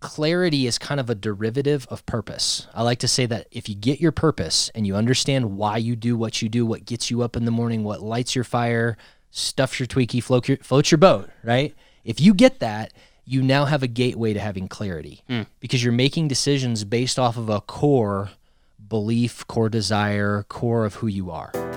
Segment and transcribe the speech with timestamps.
[0.00, 2.66] clarity is kind of a derivative of purpose.
[2.74, 5.94] I like to say that if you get your purpose and you understand why you
[5.94, 8.96] do what you do, what gets you up in the morning, what lights your fire,
[9.30, 11.74] stuffs your tweaky, float your, floats your boat, right?
[12.04, 12.92] If you get that,
[13.24, 15.42] you now have a gateway to having clarity hmm.
[15.60, 18.30] because you're making decisions based off of a core
[18.88, 21.69] belief, core desire, core of who you are.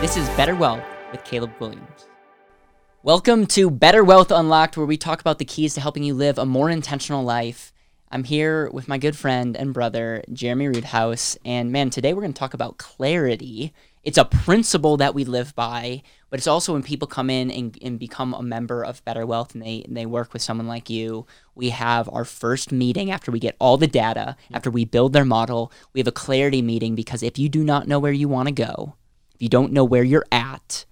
[0.00, 2.06] This is Better Wealth with Caleb Guilliams.
[3.02, 6.38] Welcome to Better Wealth Unlocked, where we talk about the keys to helping you live
[6.38, 7.72] a more intentional life.
[8.12, 11.36] I'm here with my good friend and brother, Jeremy Roothouse.
[11.44, 13.72] And man, today we're going to talk about clarity.
[14.04, 17.76] It's a principle that we live by, but it's also when people come in and,
[17.82, 20.88] and become a member of Better Wealth and they, and they work with someone like
[20.88, 21.26] you.
[21.56, 24.54] We have our first meeting after we get all the data, mm-hmm.
[24.54, 25.72] after we build their model.
[25.92, 28.54] We have a clarity meeting because if you do not know where you want to
[28.54, 28.94] go,
[29.38, 30.84] if you don't know where you're at,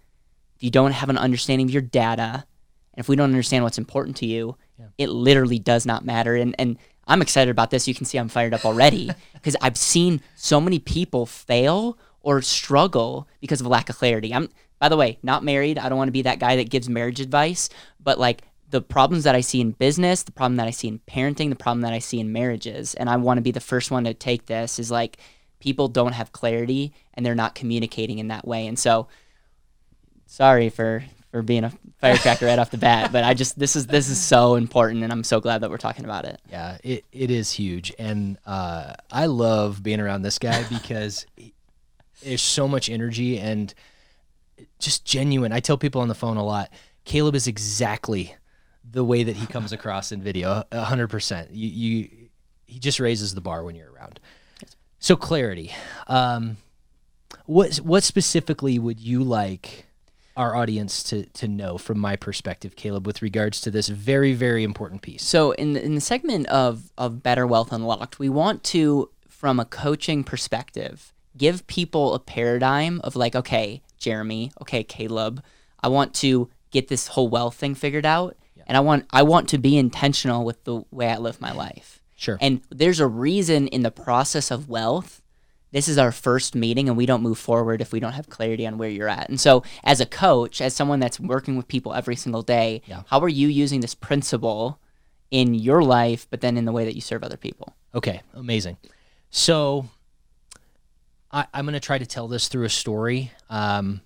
[0.54, 2.44] if you don't have an understanding of your data,
[2.94, 4.56] and if we don't understand what's important to you,
[4.98, 6.36] it literally does not matter.
[6.36, 7.88] And and I'm excited about this.
[7.88, 12.40] You can see I'm fired up already because I've seen so many people fail or
[12.40, 14.32] struggle because of a lack of clarity.
[14.32, 15.76] I'm by the way, not married.
[15.76, 19.24] I don't want to be that guy that gives marriage advice, but like the problems
[19.24, 21.92] that I see in business, the problem that I see in parenting, the problem that
[21.92, 24.78] I see in marriages, and I want to be the first one to take this
[24.78, 25.18] is like
[25.60, 28.66] people don't have clarity and they're not communicating in that way.
[28.66, 29.08] And so
[30.26, 33.86] sorry for for being a firecracker right off the bat, but I just this is
[33.86, 36.40] this is so important and I'm so glad that we're talking about it.
[36.50, 37.92] Yeah, it, it is huge.
[37.98, 41.52] And uh, I love being around this guy because he-
[42.22, 43.74] there's so much energy and
[44.78, 45.52] just genuine.
[45.52, 46.70] I tell people on the phone a lot
[47.06, 48.34] Caleb is exactly
[48.88, 51.48] the way that he comes across in video, a 100%.
[51.52, 52.08] You, you,
[52.66, 54.20] he just raises the bar when you're around.
[54.98, 55.72] So, clarity.
[56.06, 56.56] Um,
[57.46, 59.86] what, what specifically would you like
[60.36, 64.62] our audience to, to know from my perspective, Caleb, with regards to this very, very
[64.62, 65.24] important piece?
[65.24, 69.58] So in the, in the segment of of Better Wealth Unlocked, we want to from
[69.58, 75.42] a coaching perspective give people a paradigm of like okay, Jeremy, okay, Caleb,
[75.80, 79.48] I want to get this whole wealth thing figured out and I want I want
[79.50, 82.02] to be intentional with the way I live my life.
[82.16, 82.38] Sure.
[82.40, 85.22] And there's a reason in the process of wealth.
[85.72, 88.66] This is our first meeting, and we don't move forward if we don't have clarity
[88.66, 89.28] on where you're at.
[89.28, 93.02] And so, as a coach, as someone that's working with people every single day, Yeah.
[93.08, 94.78] how are you using this principle
[95.30, 97.74] in your life, but then in the way that you serve other people?
[97.94, 98.78] Okay, amazing.
[99.28, 99.88] So
[101.30, 104.00] I, I'm going to try to tell this through a story um,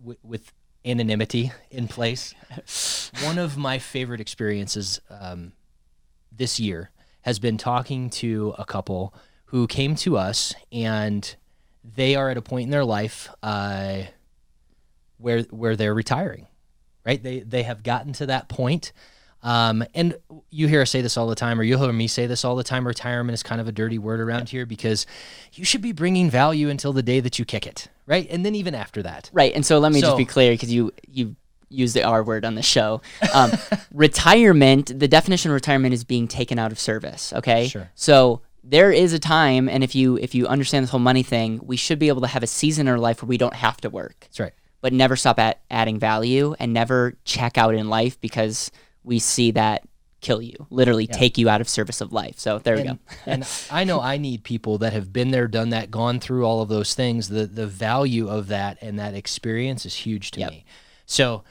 [0.00, 0.52] w- with
[0.84, 2.34] anonymity in place.
[3.24, 5.52] One of my favorite experiences um,
[6.32, 6.90] this year
[7.28, 9.14] has been talking to a couple
[9.46, 11.36] who came to us and
[11.84, 14.02] they are at a point in their life uh,
[15.18, 16.46] where where they're retiring
[17.04, 17.22] right?
[17.22, 18.92] They they have gotten to that point.
[19.42, 20.16] Um, and
[20.50, 22.54] you hear us say this all the time, or you'll hear me say this all
[22.56, 22.86] the time.
[22.86, 25.06] Retirement is kind of a dirty word around here because
[25.54, 28.26] you should be bringing value until the day that you kick it, right?
[28.28, 29.30] And then even after that.
[29.32, 29.52] Right.
[29.54, 31.36] And so let me So- just be clear because you you
[31.70, 33.00] use the R word on the show.
[33.34, 33.52] Um,
[34.12, 34.98] retirement.
[34.98, 37.32] The definition of retirement is being taken out of service.
[37.32, 37.68] Okay.
[37.68, 37.90] Sure.
[37.94, 41.60] So there is a time, and if you if you understand this whole money thing,
[41.62, 43.78] we should be able to have a season in our life where we don't have
[43.82, 44.16] to work.
[44.20, 44.52] That's right.
[44.80, 48.70] but never stop at adding value and never check out in life because
[49.04, 49.82] we see that
[50.20, 52.38] kill you, literally take you out of service of life.
[52.38, 52.98] So there we go.
[53.24, 56.60] and I know I need people that have been there, done that, gone through all
[56.60, 57.28] of those things.
[57.28, 60.50] The the value of that and that experience is huge to Yep.
[60.50, 60.64] me.
[61.06, 61.42] So,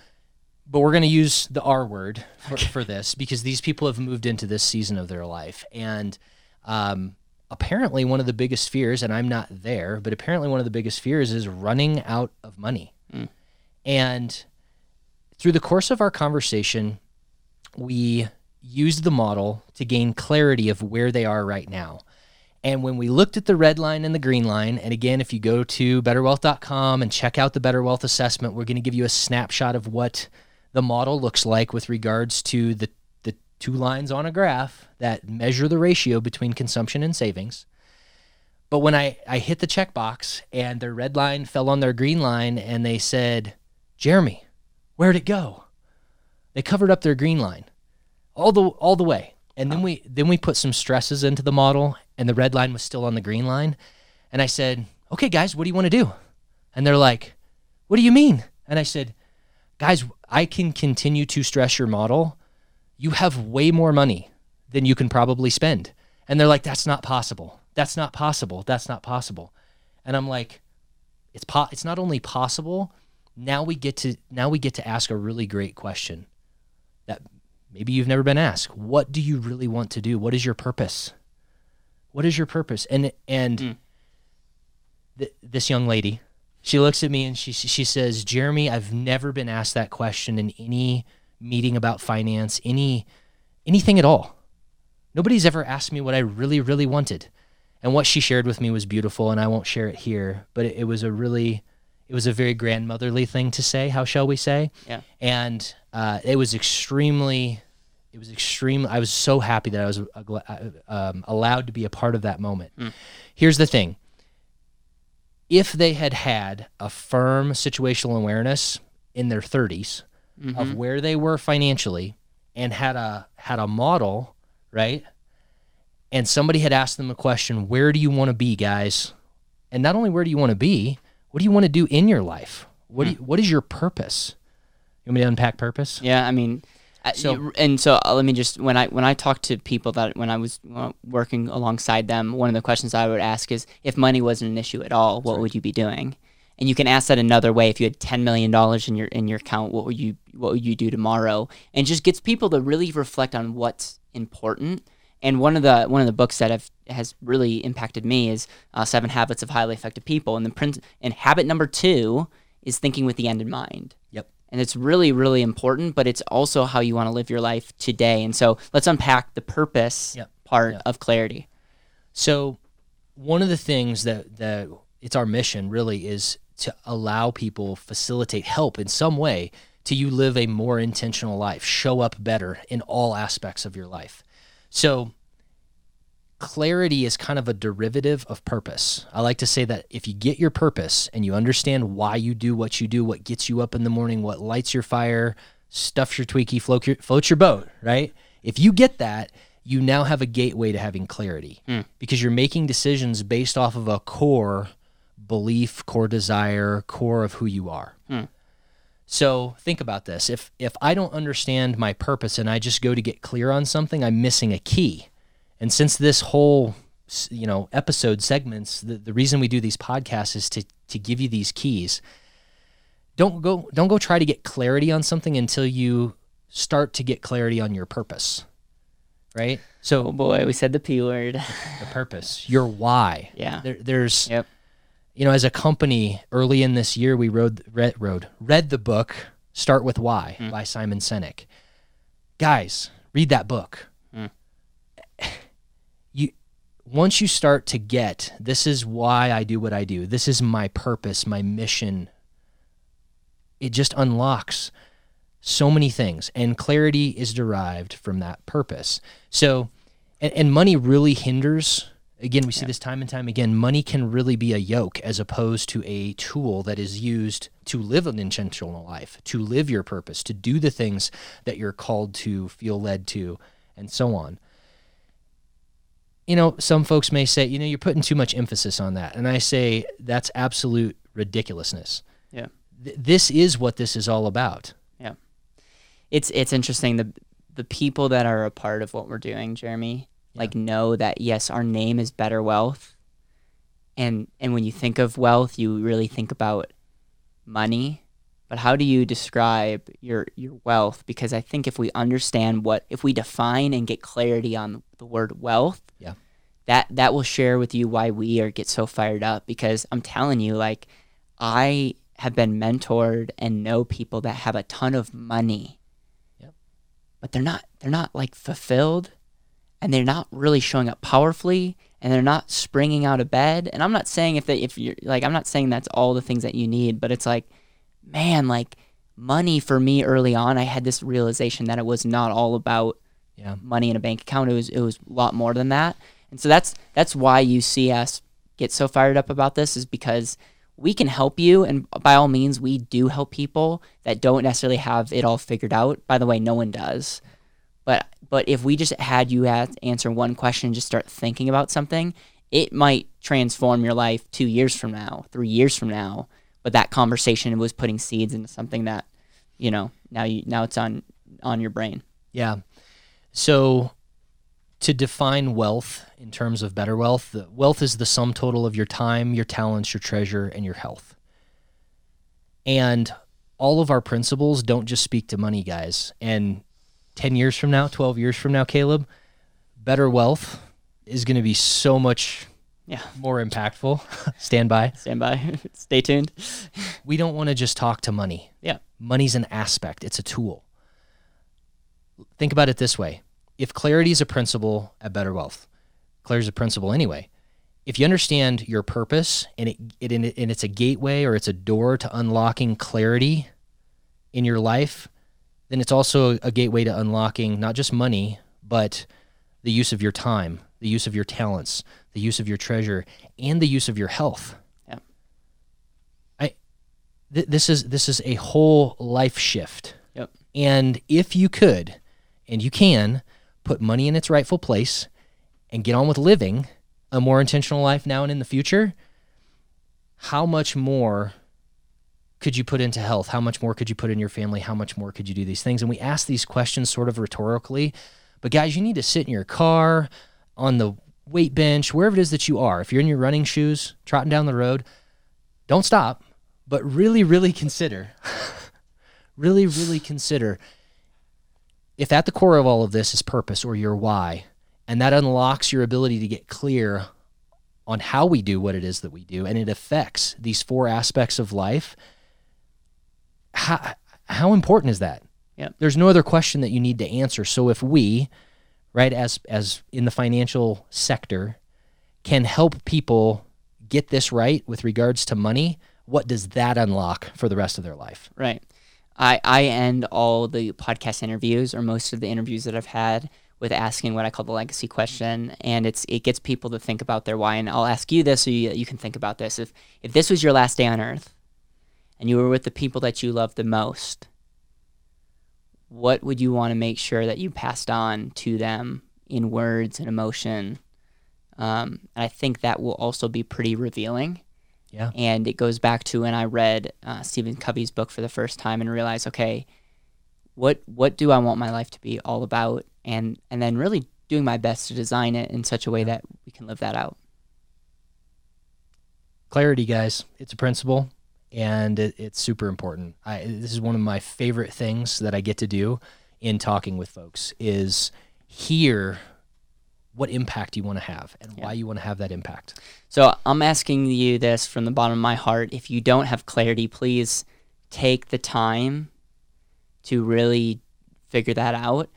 [0.70, 4.00] but we're going to use the R word for, for this because these people have
[4.00, 6.18] moved into this season of their life, and
[6.66, 7.16] um,
[7.50, 10.72] apparently one of the biggest fears, and I'm not there, but apparently one of the
[10.72, 12.94] biggest fears is running out of money.
[13.86, 14.44] And
[15.38, 17.00] through the course of our conversation,
[17.78, 18.28] we
[18.62, 22.02] used the model to gain clarity of where they are right now.
[22.64, 25.32] And when we looked at the red line and the green line, and again, if
[25.32, 28.96] you go to betterwealth.com and check out the Better Wealth Assessment, we're going to give
[28.96, 30.28] you a snapshot of what
[30.78, 32.88] the model looks like with regards to the,
[33.24, 37.66] the two lines on a graph that measure the ratio between consumption and savings.
[38.70, 42.22] But when I, I hit the checkbox and their red line fell on their green
[42.22, 43.56] line and they said,
[43.98, 44.46] Jeremy,
[44.98, 45.64] where'd it go?
[46.54, 47.66] They covered up their green line
[48.36, 49.34] all the all the way.
[49.58, 52.72] And then we then we put some stresses into the model and the red line
[52.72, 53.76] was still on the green line.
[54.32, 56.12] And I said, "Okay guys, what do you want to do?"
[56.76, 57.34] And they're like,
[57.88, 59.16] "What do you mean?" And I said,
[59.80, 62.38] "Guys, I can continue to stress your model.
[62.98, 64.30] You have way more money
[64.70, 65.94] than you can probably spend."
[66.28, 67.60] And they're like, "That's not possible.
[67.74, 68.64] That's not possible.
[68.64, 69.54] That's not possible."
[70.04, 70.62] And I'm like,
[71.34, 72.92] it's po- it's not only possible,
[73.36, 76.26] now we get to now we get to ask a really great question
[77.06, 77.22] that
[77.72, 78.76] maybe you've never been asked.
[78.76, 80.18] What do you really want to do?
[80.18, 81.14] What is your purpose?
[82.12, 82.86] What is your purpose?
[82.88, 83.78] And and Mm.
[85.20, 86.22] th- this young lady,
[86.68, 90.38] she looks at me and she she says, "Jeremy, I've never been asked that question
[90.38, 91.06] in any
[91.40, 93.06] meeting about finance, any
[93.66, 94.36] anything at all.
[95.16, 97.30] Nobody's ever asked me what I really really wanted."
[97.84, 100.66] And what she shared with me was beautiful, and I won't share it here, but
[100.66, 101.64] it, it was a really
[102.10, 103.90] it was a very grandmotherly thing to say.
[103.90, 104.72] How shall we say?
[104.88, 105.02] Yeah.
[105.22, 107.62] And uh, it was extremely,
[108.14, 108.86] it was extreme.
[108.86, 112.16] I was so happy that I was uh, uh, um, allowed to be a part
[112.16, 112.72] of that moment.
[113.36, 113.96] Here's the thing:
[115.50, 118.80] if they had had a firm situational awareness
[119.14, 120.04] in their 30s
[120.40, 120.74] of mm-hmm.
[120.74, 122.16] where they were financially,
[122.56, 124.36] and had a had a model,
[124.72, 125.04] right?
[126.12, 129.14] And somebody had asked them a question, "Where do you want to be, guys?"
[129.72, 131.00] And not only where do you want to be,
[131.32, 132.68] what do you want to do in your life?
[132.88, 133.26] What do you, hmm.
[133.26, 134.36] what is your purpose?
[135.06, 136.02] You want me to unpack purpose?
[136.02, 136.64] Yeah, I mean,
[137.16, 140.16] So- and so uh, let me just when I when I talk to people that
[140.18, 143.66] when I was uh, working alongside them, one of the questions I would ask is
[143.84, 146.16] if money wasn't an issue at all, what would you be doing?
[146.60, 147.70] And you can ask that another way.
[147.70, 150.54] If you had ten million dollars in your in your account, what would you what
[150.54, 151.48] would you do tomorrow?
[151.74, 154.82] And just gets people to really reflect on what's important.
[155.22, 158.48] And one of the one of the books that have has really impacted me is
[158.74, 160.36] uh, Seven Habits of Highly Effective People.
[160.38, 162.28] And the prin- and habit number two
[162.64, 164.28] is thinking with the end in mind Yep.
[164.50, 167.76] And it's really really important but it's also how you want to live your life
[167.78, 170.30] today and so let's unpack the purpose Yep.
[170.46, 170.82] part Yep.
[170.86, 171.48] of clarity
[172.14, 172.58] So,
[173.16, 174.70] one of the things that that
[175.02, 179.52] it's our mission really is to allow people facilitate help in some way
[179.84, 183.86] to you live a more intentional life, show up better in all aspects of your
[183.88, 184.22] life.
[184.70, 185.12] So,
[186.40, 189.06] clarity is kind of a derivative of purpose.
[189.12, 192.36] I like to say that if you get your purpose and you understand why you
[192.36, 195.36] do what you do, what gets you up in the morning, what lights your fire,
[195.70, 198.14] stuffs your tweaky, float your, floats your boat, right?
[198.44, 199.32] If you get that,
[199.64, 201.82] you now have a gateway to having clarity hmm.
[202.00, 204.70] because you're making decisions based off of a core
[205.28, 207.96] belief, core desire, core of who you are.
[208.08, 208.26] Hmm.
[209.06, 210.30] So think about this.
[210.30, 213.66] If if I don't understand my purpose and I just go to get clear on
[213.66, 215.08] something, I'm missing a key.
[215.60, 216.76] And since this whole
[217.30, 221.20] you know episode segments, the, the reason we do these podcasts is to to give
[221.20, 222.02] you these keys.
[223.16, 226.16] Don't go don't go try to get clarity on something until you
[226.50, 228.46] start to get clarity on your purpose.
[229.36, 229.60] Right?
[229.60, 233.32] oh So boy we said the p word the purpose, your why.
[233.36, 233.62] Yeah.
[233.64, 234.48] There, there's yep
[235.18, 238.78] you know, as a company, early in this year, we rode, read, rode, read the
[238.78, 239.16] book
[239.52, 240.52] "Start with Why" mm.
[240.52, 241.48] by Simon Sinek.
[242.38, 243.88] Guys, read that book.
[246.92, 250.06] Once you start to get, this is why I do what I do.
[250.06, 252.10] This is my purpose, my mission.
[253.60, 254.72] It just unlocks
[255.42, 259.02] so many things, and clarity is derived from that purpose.
[259.30, 259.70] So,
[260.22, 261.90] and, and money really hinders
[262.20, 265.20] again we see this time and time again money can really be a yoke as
[265.20, 269.84] opposed to a tool that is used to live an intentional life to live your
[269.84, 271.12] purpose to do the things
[271.46, 273.38] that you're called to feel led to
[273.76, 274.40] and so on
[276.28, 279.16] you know some folks may say you know you're putting too much emphasis on that.
[279.16, 282.04] And i say that's absolute ridiculousness.
[282.32, 282.48] Yeah.
[282.84, 284.74] Th- this is what this is all about.
[285.00, 285.14] Yeah.
[286.12, 286.98] It's it's interesting.
[286.98, 287.14] The
[287.56, 291.50] the people that are a part of what we're doing jeremy like know that yes
[291.50, 292.96] our name is better wealth.
[293.96, 296.74] And and when you think of wealth you really think about
[297.46, 298.04] money
[298.50, 301.04] but how do you describe your your wealth?
[301.06, 305.06] Because i think if we understand what if we define and get clarity on the
[305.06, 306.14] word wealth Yeah.
[306.66, 309.46] that that will share with you why we are get so fired up.
[309.48, 310.88] Because i'm telling you like
[311.40, 315.80] i have been mentored and know people that have a ton of money.
[316.40, 316.54] Yep.
[317.22, 319.12] but they're not they're not like fulfilled.
[319.80, 321.78] And they're not really showing up powerfully.
[322.02, 323.70] And they're not springing out of bed.
[323.72, 326.22] And i'm not saying if they if you're like i'm not saying that's all the
[326.22, 327.00] things that you need.
[327.00, 327.46] But it's like
[328.12, 328.76] man like
[329.16, 332.98] money for me early on i had this realization that it was not all about
[333.38, 333.56] yeah.
[333.62, 334.52] money in a bank account.
[334.52, 335.96] It was it was a lot more than that.
[336.32, 338.22] And so that's that's why you see us
[338.58, 340.38] get so fired up about this is because
[340.76, 344.78] we can help you and by all means we do help people that don't necessarily
[344.78, 346.06] have it all figured out.
[346.08, 347.22] By the way no one does.
[347.86, 351.48] But but if we just had you ask, answer one question and just start thinking
[351.48, 352.14] about something
[352.50, 356.28] it might transform your life two years from now three years from now
[356.68, 359.06] but that conversation was putting seeds into something that
[359.58, 361.02] you know now you now it's on
[361.42, 362.58] on your brain Yeah.
[363.32, 363.92] So
[364.82, 368.86] to define wealth in terms of better wealth, wealth is the sum total of your
[368.86, 371.16] time, your talents, your treasure, and your health.
[372.66, 373.14] And
[373.58, 376.12] all of our principles don't just speak to money, guys.
[376.20, 376.64] And
[377.16, 379.08] 10 years from now, 12 years from now, Caleb,
[379.78, 380.60] better wealth
[381.06, 382.46] is going to be so much
[382.88, 383.02] yeah.
[383.20, 384.02] more impactful.
[384.40, 384.94] Stand by.
[384.96, 385.60] Stand by.
[385.74, 386.32] Stay tuned.
[387.06, 388.52] we don't want to just talk to money.
[388.62, 388.80] Yeah.
[389.00, 390.64] Money's an aspect, it's a tool.
[392.40, 393.22] Think about it this way
[393.58, 395.68] if clarity is a principle at Better Wealth,
[396.24, 397.30] clarity is a principle anyway.
[397.86, 401.54] If you understand your purpose and it, it and it's a gateway or it's a
[401.54, 403.48] door to unlocking clarity
[404.34, 405.08] in your life,
[405.70, 409.06] then it's also a gateway to unlocking not just money, but
[409.68, 411.84] the use of your time, the use of your talents,
[412.14, 413.04] the use of your treasure,
[413.38, 414.56] and the use of your health.
[414.88, 415.00] Yeah.
[416.40, 416.54] I
[417.34, 419.96] th- this is this is a whole life shift.
[420.14, 420.32] Yep.
[420.56, 422.00] And if you could,
[422.48, 423.24] and you can,
[423.66, 425.10] put money in its rightful place
[425.70, 426.68] and get on with living
[427.12, 428.94] a more intentional life now and in the future,
[430.16, 431.34] how much more
[432.40, 433.28] could you put into health?
[433.28, 434.62] How much more could you put in your family?
[434.62, 435.82] How much more could you do these things?
[435.82, 437.94] And we ask these questions sort of rhetorically,
[438.42, 440.10] but guys, you need to sit in your car,
[440.56, 440.94] on the
[441.28, 442.82] weight bench, wherever it is that you are.
[442.82, 444.84] If you're in your running shoes, trotting down the road,
[445.68, 446.24] don't stop,
[446.68, 448.12] but really, really consider,
[449.38, 450.58] really, really consider
[451.98, 454.46] if at the core of all of this is purpose or your why,
[454.88, 457.08] and that unlocks your ability to get clear
[457.88, 460.88] on how we do what it is that we do, and it affects these four
[460.88, 461.96] aspects of life,
[463.54, 463.94] how,
[464.26, 465.24] how important is that?
[465.58, 465.76] Yep.
[465.80, 467.44] There's no other question that you need to answer.
[467.44, 468.30] So if we,
[468.94, 471.58] right, as as in the financial sector,
[472.24, 473.46] can help people
[473.90, 477.84] get this right with regards to money, what does that unlock for the rest of
[477.84, 478.30] their life?
[478.36, 478.62] Right.
[479.18, 483.30] I, I end all the podcast interviews or most of the interviews that I've had
[483.60, 487.02] with asking what I call the legacy question, and it's it gets people to think
[487.02, 487.56] about their why.
[487.56, 489.58] And I'll ask you this, so you, you can think about this.
[489.58, 489.74] If
[490.04, 491.34] if this was your last day on Earth,
[492.20, 494.27] and you were with the people that you love the most,
[495.90, 500.00] what would you want to make sure that you passed on to them in words
[500.00, 500.80] and emotion?
[501.58, 504.42] Um, and I think that will also be pretty revealing
[504.92, 505.12] yeah.
[505.16, 508.60] And it goes back to when I read uh, Stephen Covey's book for the first
[508.60, 509.66] time and realized, okay,
[510.56, 512.86] what what do I want my life to be all about?
[513.04, 516.22] And and then really doing my best to design it in such a way that
[516.46, 517.18] we can live that out.
[519.50, 521.10] Clarity, guys, it's a principle,
[521.52, 523.16] and it, it's super important.
[523.26, 526.00] I, this is one of my favorite things that I get to do
[526.42, 528.12] in talking with folks is
[528.46, 529.20] hear
[530.14, 531.66] what impact you want to have and yeah.
[531.66, 532.80] why you want to have that impact.
[533.08, 535.70] So I'm asking you this from the bottom of my heart.
[535.72, 537.46] If you don't have clarity, please
[537.90, 539.10] take the time
[540.04, 540.80] to really
[541.30, 542.10] figure that out.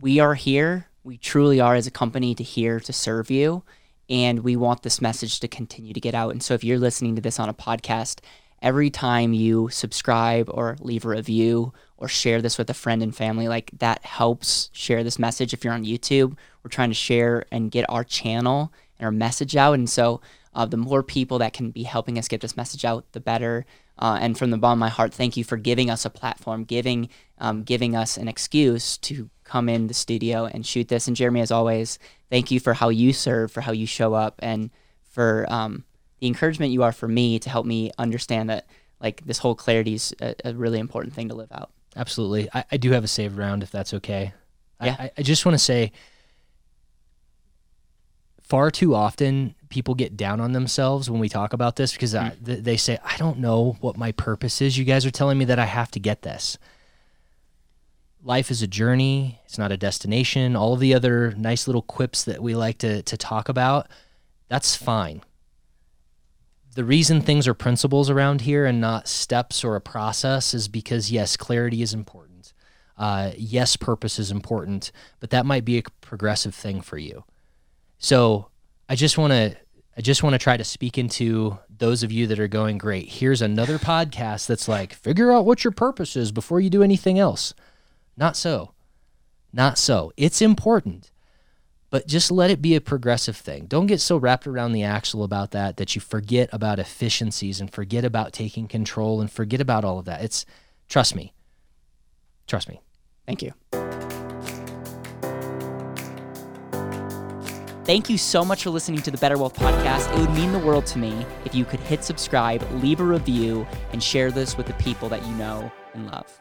[0.00, 0.86] We are here.
[1.02, 3.64] We truly are as a company to here to serve you.
[4.08, 6.30] And we want this message to continue to get out.
[6.30, 8.20] And so if you're listening to this on a podcast,
[8.62, 13.14] every time you subscribe or leave a review or share this with a friend and
[13.14, 15.52] family, like that helps share this message.
[15.52, 19.56] If you're on YouTube, we're trying to share and get our channel and our message
[19.56, 19.74] out.
[19.74, 20.20] And so
[20.54, 23.64] uh, the more people that can be helping us get this message out, the better.
[23.98, 26.64] Uh, and from the bottom of my heart, thank you for giving us a platform,
[26.64, 31.06] giving um, giving us an excuse to come in the studio and shoot this.
[31.06, 31.98] And Jeremy, as always,
[32.28, 34.70] thank you for how you serve, for how you show up, and
[35.10, 35.84] for um,
[36.20, 38.66] the encouragement you are for me to help me understand that
[39.00, 41.70] like this whole clarity is a, a really important thing to live out.
[41.96, 42.48] Absolutely.
[42.54, 44.32] I, I, do have a save round if that's okay.
[44.82, 44.96] Yeah.
[44.98, 45.92] I, I just want to say
[48.42, 52.20] far too often people get down on themselves when we talk about this because mm.
[52.20, 54.76] I, th- they say, I don't know what my purpose is.
[54.76, 56.58] You guys are telling me that I have to get this.
[58.22, 60.54] Life is a journey, it's not a destination.
[60.54, 63.88] All of the other nice little quips that we like to, to talk about,
[64.48, 65.22] that's fine
[66.74, 71.10] the reason things are principles around here and not steps or a process is because
[71.10, 72.52] yes, clarity is important.
[72.96, 77.24] Uh, yes, purpose is important, but that might be a progressive thing for you.
[77.98, 78.48] So
[78.88, 79.56] I just want to
[79.96, 83.08] I just want to try to speak into those of you that are going great.
[83.08, 87.18] Here's another podcast that's like figure out what your purpose is before you do anything
[87.18, 87.54] else.
[88.16, 88.72] Not so.
[89.52, 90.12] Not so.
[90.16, 91.10] It's important
[91.90, 93.66] but just let it be a progressive thing.
[93.66, 97.70] Don't get so wrapped around the axle about that that you forget about efficiencies and
[97.72, 100.22] forget about taking control and forget about all of that.
[100.22, 100.46] It's
[100.88, 101.32] trust me.
[102.46, 102.80] Trust me.
[103.26, 103.52] Thank you.
[107.84, 110.14] Thank you so much for listening to the Better Wealth Podcast.
[110.14, 113.66] It would mean the world to me if you could hit subscribe, leave a review,
[113.92, 116.40] and share this with the people that you know and love.